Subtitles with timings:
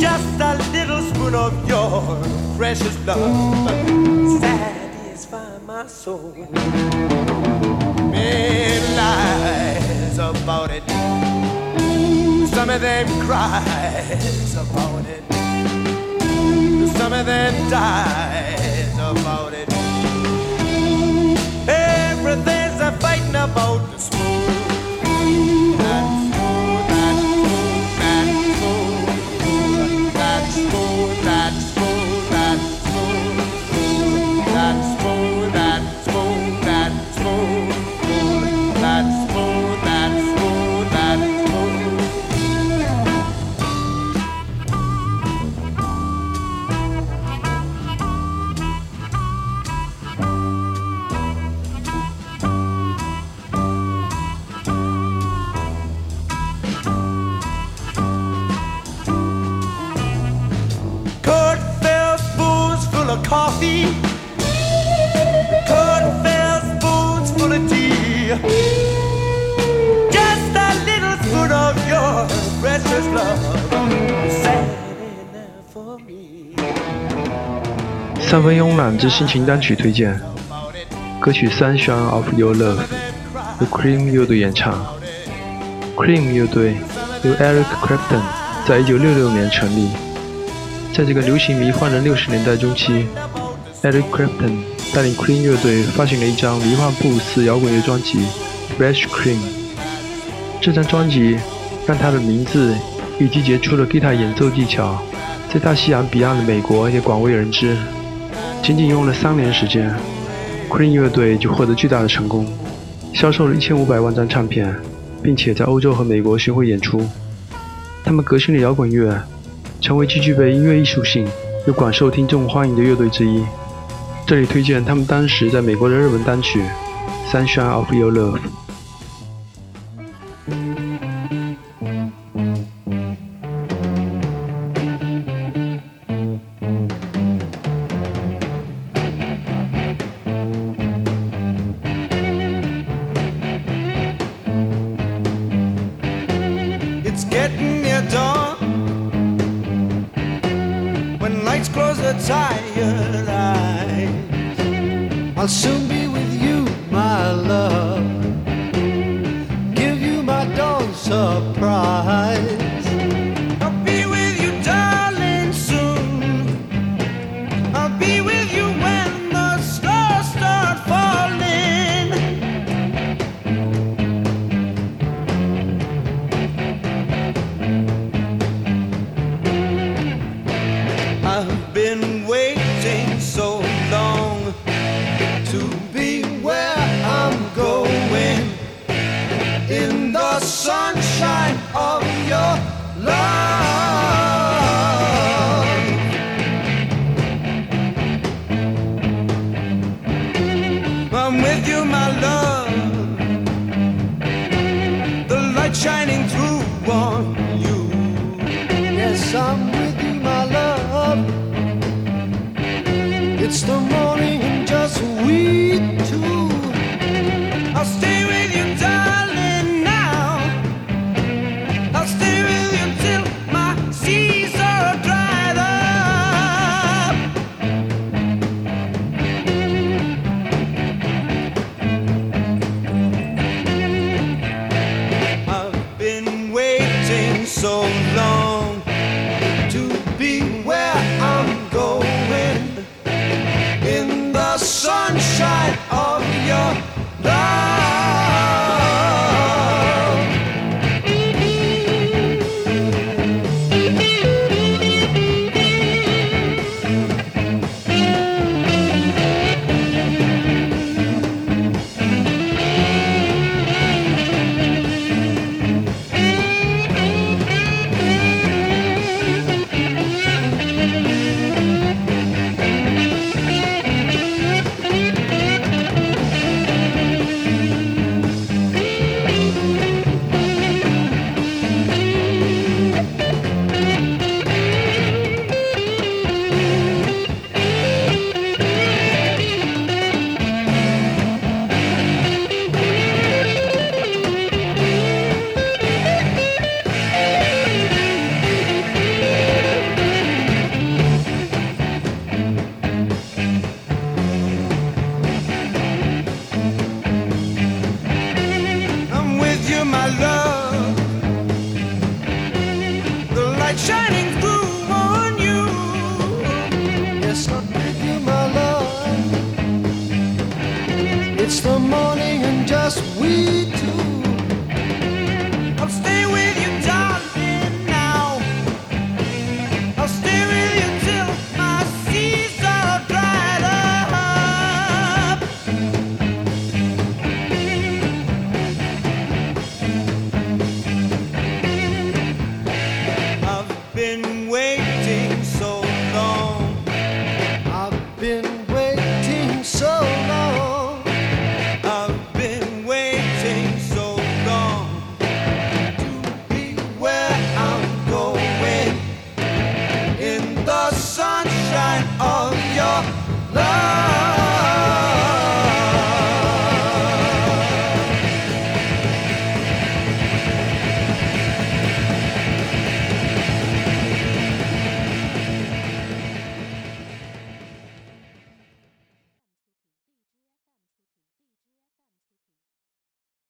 [0.00, 2.22] Just a little spoon of your
[2.56, 3.18] precious blood
[4.40, 6.34] satisfy my soul.
[8.10, 10.84] Many lies about it.
[12.48, 15.24] Some of them cries about it.
[16.96, 19.68] Some of them dies about it.
[21.68, 23.97] Everything's a fighting about
[78.20, 80.20] 三分慵懒之心情单曲推荐，
[81.18, 82.76] 歌曲《Sunshine of Your Love》
[83.56, 84.84] ，The Cream 乐队演唱。
[85.96, 86.76] Cream 乐队
[87.22, 88.20] 由 Eric Clapton
[88.66, 89.88] 在一九六六年成立，
[90.92, 93.06] 在这个流行迷幻的六十年代中期。
[93.82, 94.58] ，Eric Clapton
[94.94, 98.18] 带领 Cream 乐队发行了一张迷幻布鲁斯摇滚乐专辑
[98.78, 99.36] 《Fresh Cream》。
[100.60, 101.38] 这张专辑
[101.86, 102.74] 让他的名字
[103.20, 105.00] 以及杰出的吉他演奏技巧，
[105.52, 107.76] 在大西洋彼岸的美国也广为人知。
[108.62, 109.94] 仅仅用了三年时间
[110.68, 112.46] ，Queen 乐队就获得巨大的成功，
[113.14, 114.74] 销售了一千五百万张唱片，
[115.22, 117.00] 并且在欧洲和美国巡回演出。
[118.04, 119.22] 他们革新了摇滚乐，
[119.80, 121.26] 成为既具备音乐艺术性
[121.66, 123.42] 又广受听众欢迎的乐队之一。
[124.28, 126.62] 这里推荐他们当时在美国的热门单曲
[127.32, 128.36] 《Sunshine of Your Love》。
[147.02, 147.24] It's
[155.38, 155.97] I'll soon be
[205.68, 207.88] light shining through on you.
[208.98, 211.18] Yes, I'm with you, my love.
[213.40, 213.78] It's the
[321.50, 324.02] It's the morning and just we two.
[325.80, 326.67] I'll stay with you.